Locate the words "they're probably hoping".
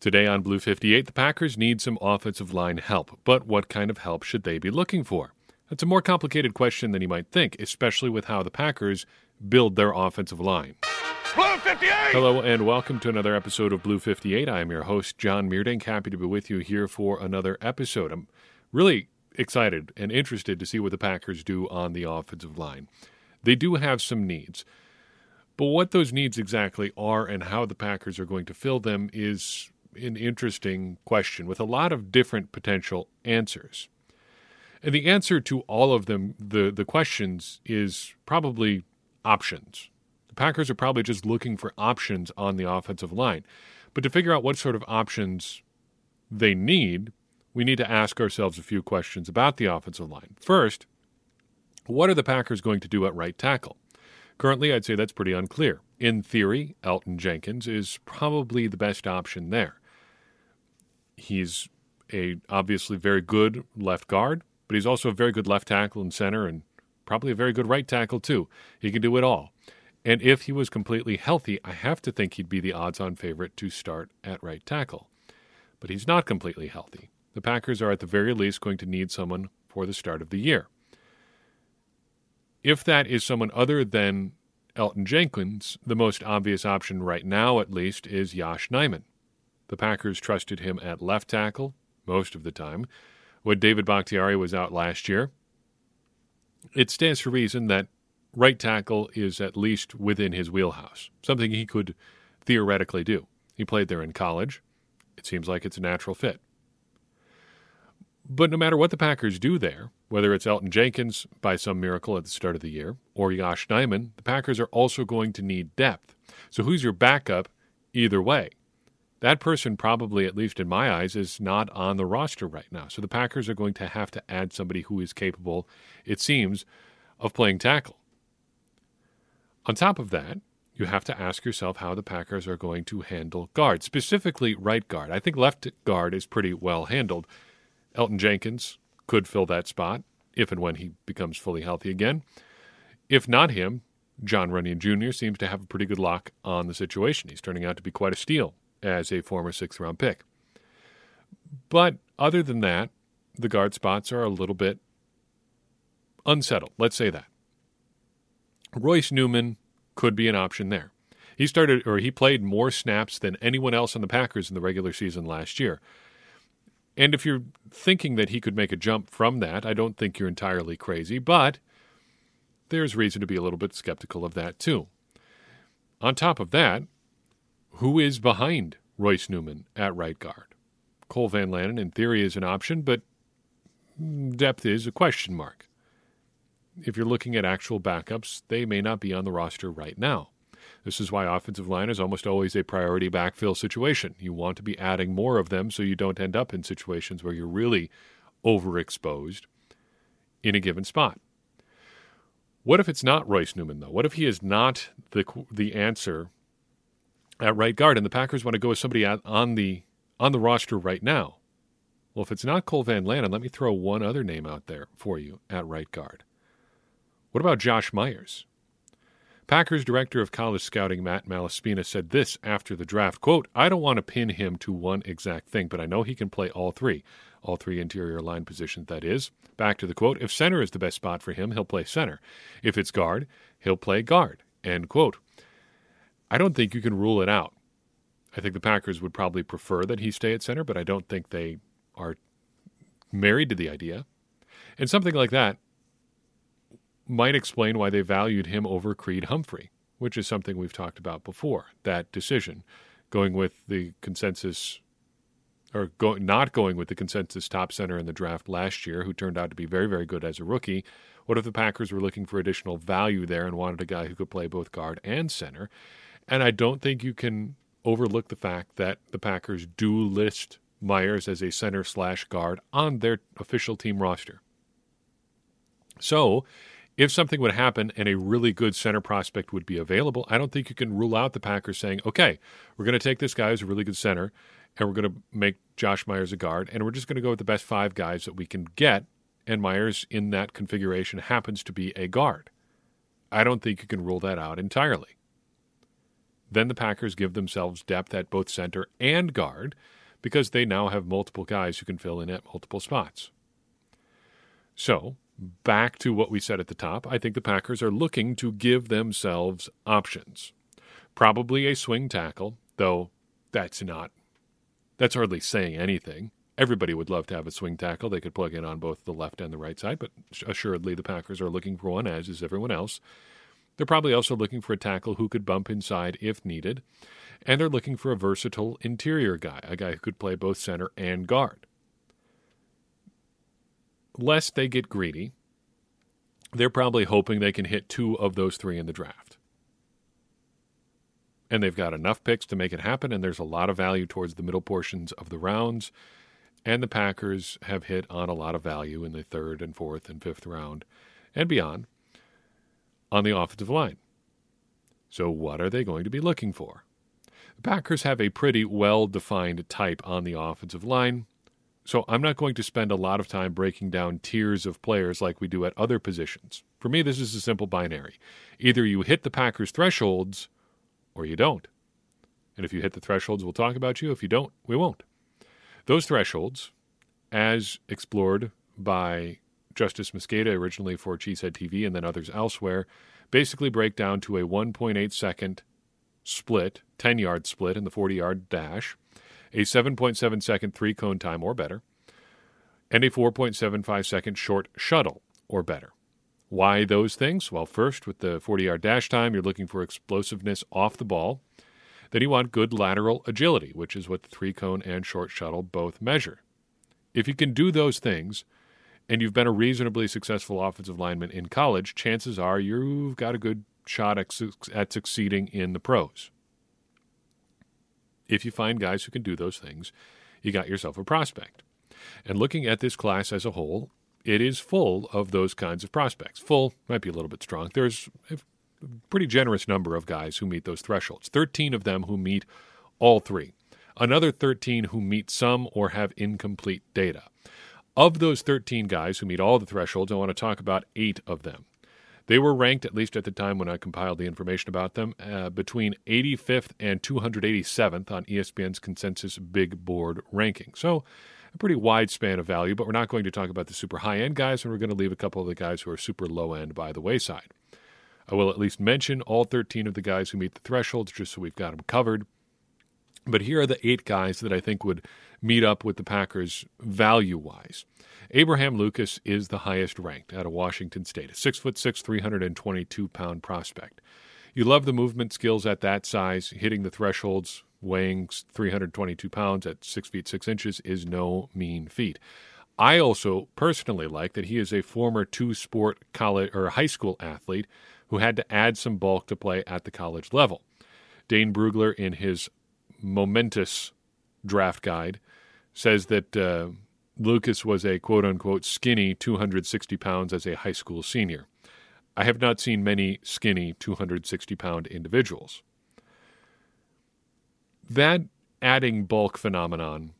336.52-337.38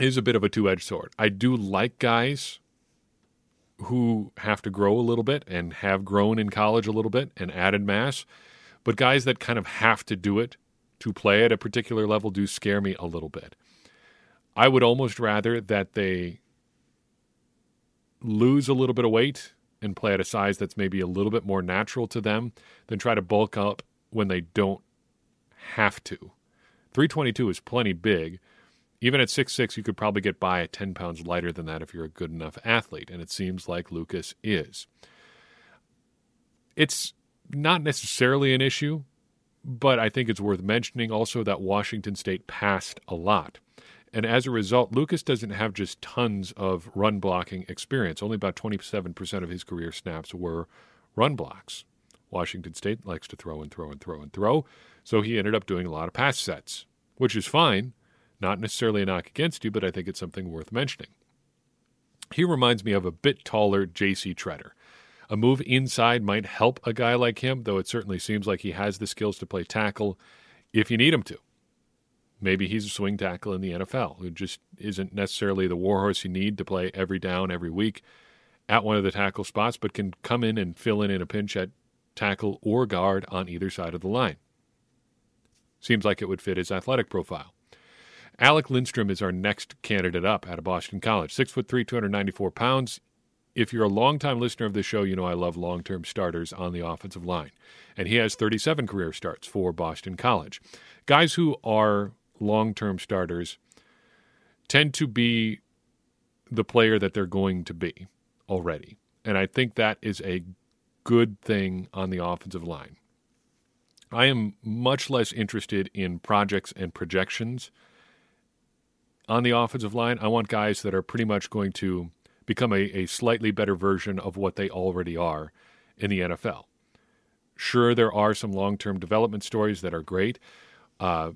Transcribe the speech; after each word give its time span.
is 0.00 0.16
a 0.16 0.22
bit 0.22 0.34
of 0.34 0.42
a 0.42 0.48
two 0.48 0.68
edged 0.68 0.82
sword. 0.82 1.12
I 1.16 1.28
do 1.28 1.54
like 1.54 2.00
guys 2.00 2.58
who 3.84 4.32
have 4.38 4.62
to 4.62 4.70
grow 4.70 4.98
a 4.98 5.00
little 5.00 5.22
bit 5.22 5.44
and 5.46 5.74
have 5.74 6.04
grown 6.04 6.40
in 6.40 6.50
college 6.50 6.88
a 6.88 6.92
little 6.92 7.10
bit 7.10 7.30
and 7.36 7.52
added 7.52 7.86
mass, 7.86 8.26
but 8.82 8.96
guys 8.96 9.24
that 9.26 9.38
kind 9.38 9.60
of 9.60 9.66
have 9.66 10.04
to 10.06 10.16
do 10.16 10.40
it 10.40 10.56
to 10.98 11.12
play 11.12 11.44
at 11.44 11.52
a 11.52 11.56
particular 11.56 12.04
level 12.04 12.32
do 12.32 12.48
scare 12.48 12.80
me 12.80 12.96
a 12.98 13.06
little 13.06 13.28
bit. 13.28 13.54
I 14.56 14.68
would 14.68 14.82
almost 14.82 15.18
rather 15.18 15.60
that 15.60 15.94
they 15.94 16.40
lose 18.20 18.68
a 18.68 18.74
little 18.74 18.94
bit 18.94 19.04
of 19.04 19.10
weight 19.10 19.54
and 19.80 19.96
play 19.96 20.12
at 20.12 20.20
a 20.20 20.24
size 20.24 20.58
that's 20.58 20.76
maybe 20.76 21.00
a 21.00 21.06
little 21.06 21.30
bit 21.30 21.46
more 21.46 21.62
natural 21.62 22.06
to 22.08 22.20
them 22.20 22.52
than 22.88 22.98
try 22.98 23.14
to 23.14 23.22
bulk 23.22 23.56
up 23.56 23.82
when 24.10 24.28
they 24.28 24.42
don't 24.42 24.82
have 25.74 26.02
to. 26.04 26.16
322 26.92 27.48
is 27.48 27.60
plenty 27.60 27.92
big. 27.92 28.38
Even 29.00 29.20
at 29.20 29.28
6'6, 29.28 29.76
you 29.78 29.82
could 29.82 29.96
probably 29.96 30.20
get 30.20 30.38
by 30.38 30.60
at 30.60 30.72
10 30.72 30.92
pounds 30.92 31.26
lighter 31.26 31.52
than 31.52 31.64
that 31.66 31.80
if 31.80 31.94
you're 31.94 32.04
a 32.04 32.08
good 32.08 32.30
enough 32.30 32.58
athlete, 32.64 33.08
and 33.10 33.22
it 33.22 33.30
seems 33.30 33.66
like 33.66 33.90
Lucas 33.90 34.34
is. 34.42 34.86
It's 36.76 37.14
not 37.50 37.82
necessarily 37.82 38.52
an 38.52 38.60
issue 38.60 39.04
but 39.64 39.98
I 39.98 40.08
think 40.08 40.28
it's 40.28 40.40
worth 40.40 40.62
mentioning 40.62 41.10
also 41.10 41.42
that 41.44 41.60
Washington 41.60 42.14
State 42.14 42.46
passed 42.46 43.00
a 43.08 43.14
lot. 43.14 43.58
And 44.12 44.26
as 44.26 44.46
a 44.46 44.50
result, 44.50 44.92
Lucas 44.92 45.22
doesn't 45.22 45.50
have 45.50 45.72
just 45.72 46.02
tons 46.02 46.52
of 46.56 46.90
run 46.94 47.20
blocking 47.20 47.64
experience. 47.68 48.22
Only 48.22 48.34
about 48.34 48.56
27% 48.56 49.42
of 49.42 49.48
his 49.48 49.62
career 49.62 49.92
snaps 49.92 50.34
were 50.34 50.66
run 51.14 51.36
blocks. 51.36 51.84
Washington 52.30 52.74
State 52.74 53.06
likes 53.06 53.28
to 53.28 53.36
throw 53.36 53.62
and 53.62 53.70
throw 53.70 53.90
and 53.90 54.00
throw 54.00 54.20
and 54.20 54.32
throw, 54.32 54.64
so 55.04 55.20
he 55.20 55.38
ended 55.38 55.54
up 55.54 55.66
doing 55.66 55.86
a 55.86 55.90
lot 55.90 56.06
of 56.06 56.12
pass 56.12 56.38
sets, 56.38 56.86
which 57.16 57.36
is 57.36 57.46
fine. 57.46 57.92
Not 58.40 58.60
necessarily 58.60 59.02
a 59.02 59.06
knock 59.06 59.26
against 59.26 59.64
you, 59.64 59.70
but 59.70 59.84
I 59.84 59.90
think 59.90 60.08
it's 60.08 60.20
something 60.20 60.50
worth 60.50 60.72
mentioning. 60.72 61.10
He 62.32 62.44
reminds 62.44 62.84
me 62.84 62.92
of 62.92 63.04
a 63.04 63.10
bit 63.10 63.44
taller 63.44 63.86
J.C. 63.86 64.34
Tretter. 64.34 64.70
A 65.28 65.36
move 65.36 65.60
inside 65.66 66.22
might 66.22 66.46
help 66.46 66.80
a 66.84 66.92
guy 66.92 67.14
like 67.14 67.40
him, 67.40 67.64
though 67.64 67.78
it 67.78 67.86
certainly 67.86 68.18
seems 68.18 68.46
like 68.46 68.60
he 68.60 68.72
has 68.72 68.98
the 68.98 69.06
skills 69.06 69.38
to 69.38 69.46
play 69.46 69.64
tackle 69.64 70.18
if 70.72 70.90
you 70.90 70.96
need 70.96 71.14
him 71.14 71.22
to. 71.24 71.38
Maybe 72.40 72.68
he's 72.68 72.86
a 72.86 72.90
swing 72.90 73.16
tackle 73.16 73.52
in 73.52 73.60
the 73.60 73.72
NFL 73.72 74.18
who 74.20 74.30
just 74.30 74.60
isn't 74.78 75.14
necessarily 75.14 75.66
the 75.66 75.76
warhorse 75.76 76.24
you 76.24 76.30
need 76.30 76.56
to 76.58 76.64
play 76.64 76.90
every 76.94 77.18
down 77.18 77.50
every 77.50 77.70
week 77.70 78.02
at 78.68 78.84
one 78.84 78.96
of 78.96 79.02
the 79.02 79.10
tackle 79.10 79.44
spots, 79.44 79.76
but 79.76 79.92
can 79.92 80.14
come 80.22 80.44
in 80.44 80.56
and 80.56 80.78
fill 80.78 81.02
in 81.02 81.10
in 81.10 81.20
a 81.20 81.26
pinch 81.26 81.56
at 81.56 81.70
tackle 82.14 82.58
or 82.62 82.86
guard 82.86 83.26
on 83.28 83.48
either 83.48 83.68
side 83.68 83.94
of 83.94 84.00
the 84.00 84.08
line. 84.08 84.36
Seems 85.80 86.04
like 86.04 86.22
it 86.22 86.28
would 86.28 86.42
fit 86.42 86.56
his 86.56 86.70
athletic 86.70 87.10
profile. 87.10 87.52
Alec 88.38 88.70
Lindstrom 88.70 89.10
is 89.10 89.20
our 89.20 89.32
next 89.32 89.80
candidate 89.82 90.24
up 90.24 90.48
out 90.48 90.58
of 90.58 90.64
Boston 90.64 91.00
College. 91.00 91.32
Six 91.32 91.50
foot 91.50 91.68
three, 91.68 91.84
294 91.84 92.50
pounds. 92.50 93.00
If 93.54 93.72
you're 93.72 93.84
a 93.84 93.88
longtime 93.88 94.38
listener 94.38 94.66
of 94.66 94.72
the 94.72 94.82
show, 94.82 95.02
you 95.02 95.16
know 95.16 95.24
I 95.24 95.34
love 95.34 95.56
long 95.56 95.82
term 95.82 96.04
starters 96.04 96.52
on 96.52 96.72
the 96.72 96.86
offensive 96.86 97.24
line. 97.24 97.50
And 97.96 98.08
he 98.08 98.16
has 98.16 98.34
37 98.34 98.86
career 98.86 99.12
starts 99.12 99.46
for 99.46 99.72
Boston 99.72 100.16
College. 100.16 100.60
Guys 101.06 101.34
who 101.34 101.56
are 101.64 102.12
long 102.40 102.74
term 102.74 102.98
starters 102.98 103.58
tend 104.68 104.94
to 104.94 105.06
be 105.06 105.60
the 106.50 106.64
player 106.64 106.98
that 106.98 107.14
they're 107.14 107.26
going 107.26 107.64
to 107.64 107.74
be 107.74 108.06
already. 108.48 108.96
And 109.24 109.38
I 109.38 109.46
think 109.46 109.74
that 109.74 109.98
is 110.02 110.20
a 110.22 110.42
good 111.04 111.40
thing 111.40 111.88
on 111.92 112.10
the 112.10 112.24
offensive 112.24 112.64
line. 112.64 112.96
I 114.12 114.26
am 114.26 114.54
much 114.62 115.08
less 115.08 115.32
interested 115.32 115.90
in 115.94 116.18
projects 116.18 116.72
and 116.74 116.92
projections 116.92 117.70
on 119.28 119.44
the 119.44 119.52
offensive 119.52 119.94
line. 119.94 120.18
I 120.20 120.26
want 120.26 120.48
guys 120.48 120.82
that 120.82 120.94
are 120.94 121.02
pretty 121.02 121.24
much 121.24 121.48
going 121.48 121.72
to 121.72 122.10
become 122.44 122.72
a, 122.72 122.80
a 122.96 123.06
slightly 123.06 123.52
better 123.52 123.76
version 123.76 124.18
of 124.18 124.36
what 124.36 124.56
they 124.56 124.68
already 124.68 125.16
are 125.16 125.52
in 125.96 126.10
the 126.10 126.20
NFL. 126.20 126.64
Sure, 127.54 127.94
there 127.94 128.12
are 128.12 128.34
some 128.34 128.52
long 128.52 128.76
term 128.76 128.98
development 128.98 129.44
stories 129.44 129.82
that 129.82 129.94
are 129.94 130.02
great. 130.02 130.38
Uh, 130.98 131.30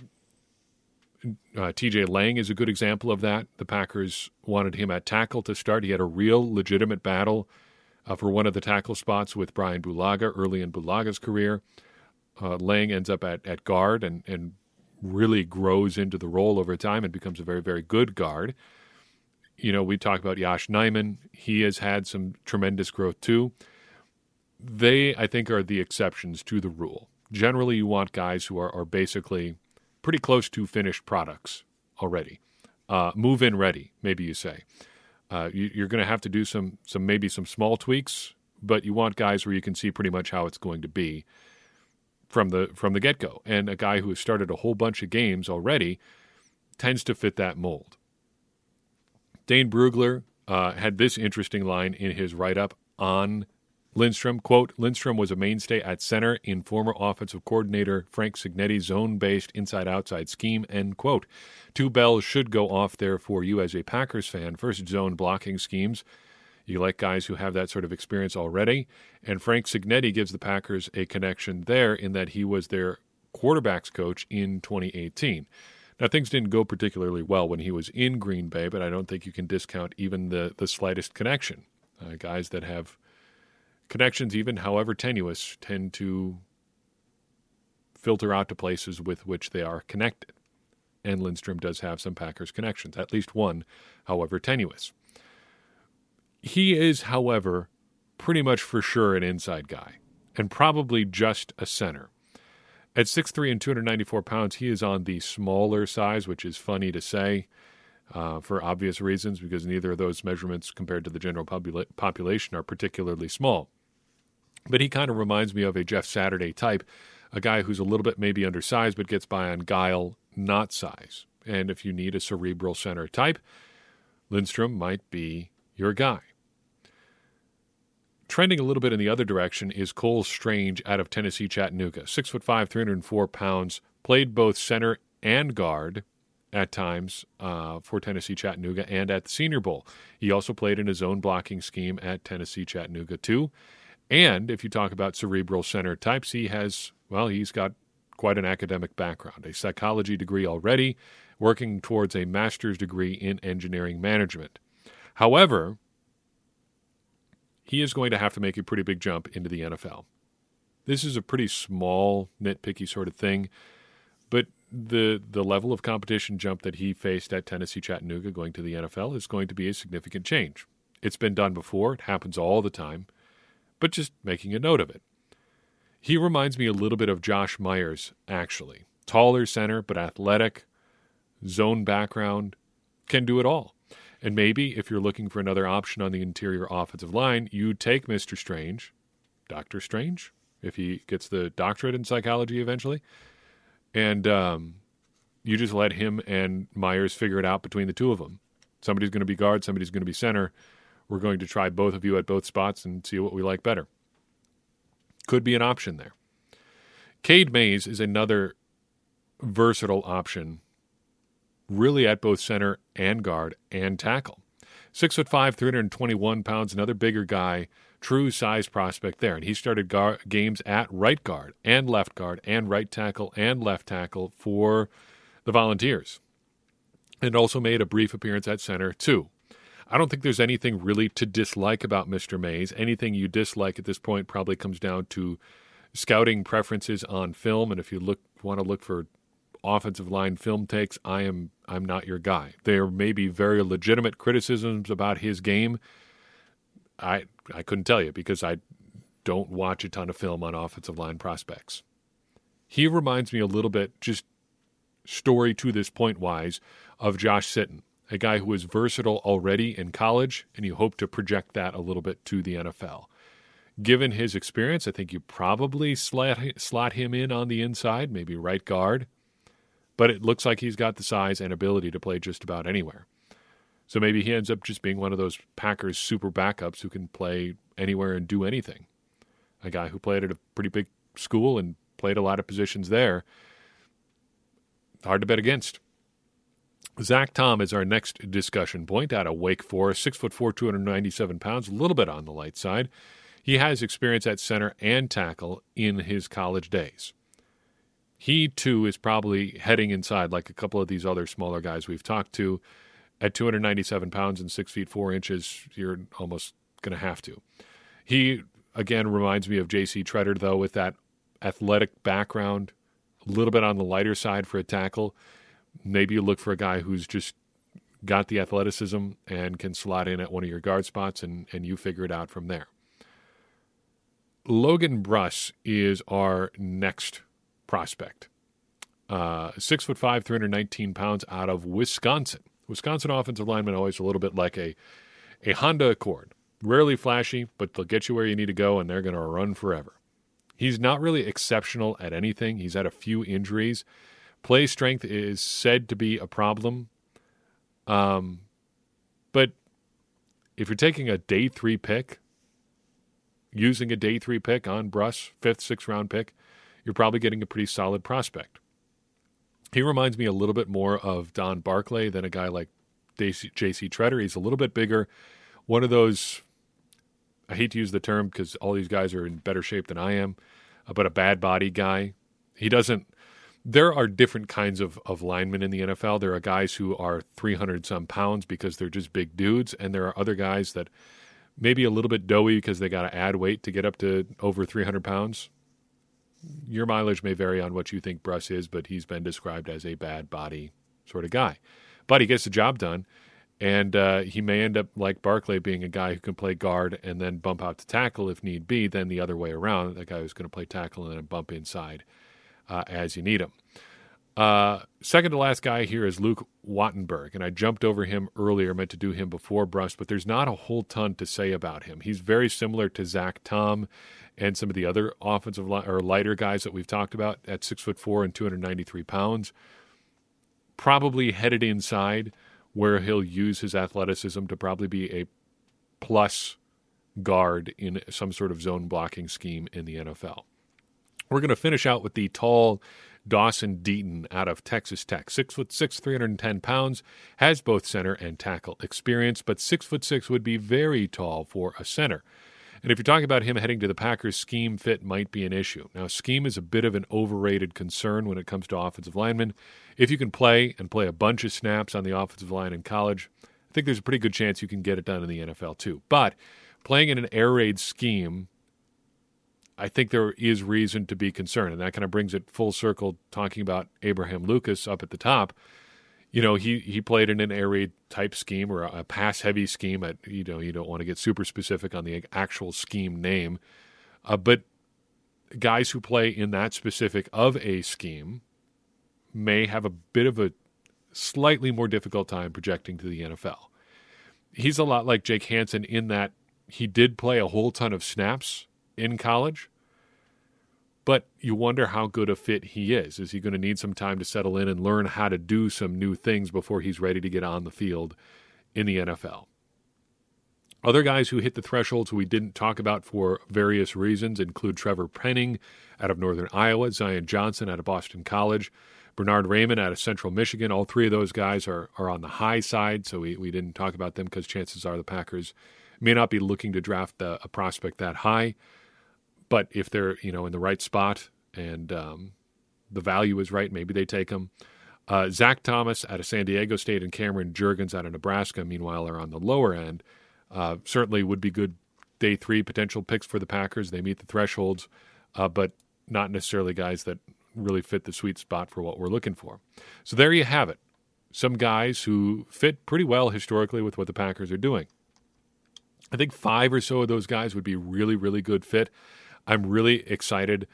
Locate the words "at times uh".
136.53-137.81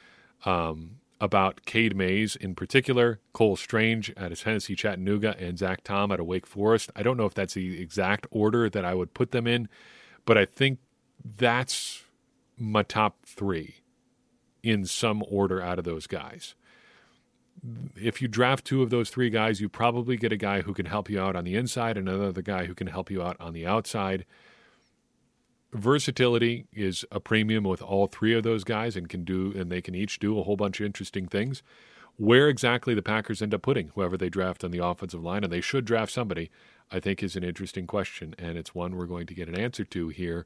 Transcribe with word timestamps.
um, 0.44 0.96
about 1.20 1.64
Cade 1.66 1.94
Mays 1.94 2.36
in 2.36 2.54
particular, 2.54 3.20
Cole 3.32 3.56
Strange 3.56 4.12
at 4.16 4.30
his 4.30 4.40
Tennessee 4.40 4.74
Chattanooga, 4.74 5.36
and 5.38 5.58
Zach 5.58 5.84
Tom 5.84 6.10
at 6.12 6.20
a 6.20 6.24
Wake 6.24 6.46
Forest. 6.46 6.90
I 6.96 7.02
don't 7.02 7.16
know 7.16 7.26
if 7.26 7.34
that's 7.34 7.54
the 7.54 7.80
exact 7.80 8.26
order 8.30 8.70
that 8.70 8.84
I 8.84 8.94
would 8.94 9.12
put 9.14 9.32
them 9.32 9.46
in, 9.46 9.68
but 10.24 10.38
I 10.38 10.44
think 10.44 10.78
that's 11.24 12.04
my 12.56 12.82
top 12.82 13.24
three 13.26 13.76
in 14.62 14.84
some 14.84 15.24
order 15.28 15.60
out 15.60 15.78
of 15.78 15.84
those 15.84 16.06
guys. 16.06 16.54
If 17.96 18.22
you 18.22 18.28
draft 18.28 18.64
two 18.64 18.82
of 18.82 18.90
those 18.90 19.10
three 19.10 19.28
guys, 19.28 19.60
you 19.60 19.68
probably 19.68 20.16
get 20.16 20.32
a 20.32 20.36
guy 20.36 20.62
who 20.62 20.72
can 20.72 20.86
help 20.86 21.10
you 21.10 21.20
out 21.20 21.36
on 21.36 21.44
the 21.44 21.56
inside 21.56 21.98
and 21.98 22.08
another 22.08 22.42
guy 22.42 22.66
who 22.66 22.74
can 22.74 22.86
help 22.86 23.10
you 23.10 23.22
out 23.22 23.36
on 23.38 23.52
the 23.52 23.66
outside 23.66 24.24
versatility 25.72 26.66
is 26.72 27.04
a 27.10 27.20
premium 27.20 27.64
with 27.64 27.82
all 27.82 28.06
three 28.06 28.34
of 28.34 28.42
those 28.42 28.64
guys 28.64 28.96
and 28.96 29.08
can 29.08 29.24
do 29.24 29.52
and 29.56 29.70
they 29.70 29.80
can 29.80 29.94
each 29.94 30.18
do 30.18 30.38
a 30.38 30.42
whole 30.42 30.56
bunch 30.56 30.80
of 30.80 30.86
interesting 30.86 31.26
things. 31.26 31.62
Where 32.16 32.48
exactly 32.48 32.94
the 32.94 33.02
Packers 33.02 33.40
end 33.40 33.54
up 33.54 33.62
putting 33.62 33.88
whoever 33.88 34.18
they 34.18 34.28
draft 34.28 34.62
on 34.62 34.72
the 34.72 34.84
offensive 34.84 35.22
line, 35.22 35.42
and 35.42 35.50
they 35.50 35.62
should 35.62 35.86
draft 35.86 36.12
somebody, 36.12 36.50
I 36.90 37.00
think 37.00 37.22
is 37.22 37.34
an 37.34 37.44
interesting 37.44 37.86
question, 37.86 38.34
and 38.38 38.58
it's 38.58 38.74
one 38.74 38.96
we're 38.96 39.06
going 39.06 39.26
to 39.28 39.34
get 39.34 39.48
an 39.48 39.58
answer 39.58 39.84
to 39.84 40.08
here. 40.08 40.44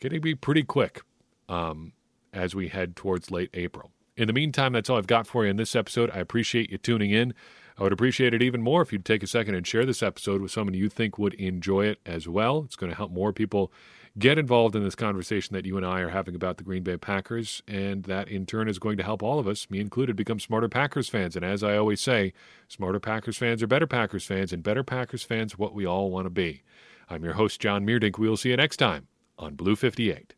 Going 0.00 0.12
to 0.12 0.20
be 0.20 0.34
pretty 0.34 0.62
quick 0.62 1.00
um, 1.48 1.94
as 2.34 2.54
we 2.54 2.68
head 2.68 2.96
towards 2.96 3.30
late 3.30 3.48
April. 3.54 3.92
In 4.16 4.26
the 4.26 4.34
meantime, 4.34 4.72
that's 4.72 4.90
all 4.90 4.98
I've 4.98 5.06
got 5.06 5.26
for 5.26 5.44
you 5.44 5.50
in 5.50 5.56
this 5.56 5.74
episode. 5.74 6.10
I 6.10 6.18
appreciate 6.18 6.70
you 6.70 6.76
tuning 6.76 7.12
in. 7.12 7.32
I 7.78 7.82
would 7.82 7.92
appreciate 7.92 8.32
it 8.34 8.42
even 8.42 8.62
more 8.62 8.82
if 8.82 8.92
you'd 8.92 9.04
take 9.04 9.22
a 9.22 9.26
second 9.26 9.54
and 9.54 9.66
share 9.66 9.84
this 9.84 10.02
episode 10.02 10.40
with 10.40 10.50
someone 10.50 10.74
you 10.74 10.88
think 10.88 11.18
would 11.18 11.34
enjoy 11.34 11.86
it 11.86 12.00
as 12.06 12.26
well. 12.26 12.62
It's 12.64 12.76
going 12.76 12.90
to 12.90 12.96
help 12.96 13.10
more 13.10 13.32
people 13.32 13.72
get 14.18 14.38
involved 14.38 14.74
in 14.74 14.82
this 14.82 14.94
conversation 14.94 15.54
that 15.54 15.66
you 15.66 15.76
and 15.76 15.84
I 15.84 16.00
are 16.00 16.08
having 16.08 16.34
about 16.34 16.56
the 16.56 16.64
Green 16.64 16.82
Bay 16.82 16.96
Packers, 16.96 17.62
and 17.68 18.04
that 18.04 18.28
in 18.28 18.46
turn 18.46 18.68
is 18.68 18.78
going 18.78 18.96
to 18.96 19.02
help 19.02 19.22
all 19.22 19.38
of 19.38 19.46
us, 19.46 19.68
me 19.70 19.78
included, 19.78 20.16
become 20.16 20.40
smarter 20.40 20.68
Packers 20.68 21.08
fans. 21.08 21.36
And 21.36 21.44
as 21.44 21.62
I 21.62 21.76
always 21.76 22.00
say, 22.00 22.32
smarter 22.68 23.00
Packers 23.00 23.36
fans 23.36 23.62
are 23.62 23.66
better 23.66 23.86
Packers 23.86 24.24
fans, 24.24 24.52
and 24.52 24.62
better 24.62 24.82
Packers 24.82 25.22
fans 25.22 25.58
what 25.58 25.74
we 25.74 25.86
all 25.86 26.10
want 26.10 26.26
to 26.26 26.30
be. 26.30 26.62
I'm 27.10 27.24
your 27.24 27.34
host, 27.34 27.60
John 27.60 27.86
Meerdink. 27.86 28.18
We'll 28.18 28.36
see 28.36 28.50
you 28.50 28.56
next 28.56 28.78
time 28.78 29.06
on 29.38 29.54
Blue 29.54 29.76
58. 29.76 30.34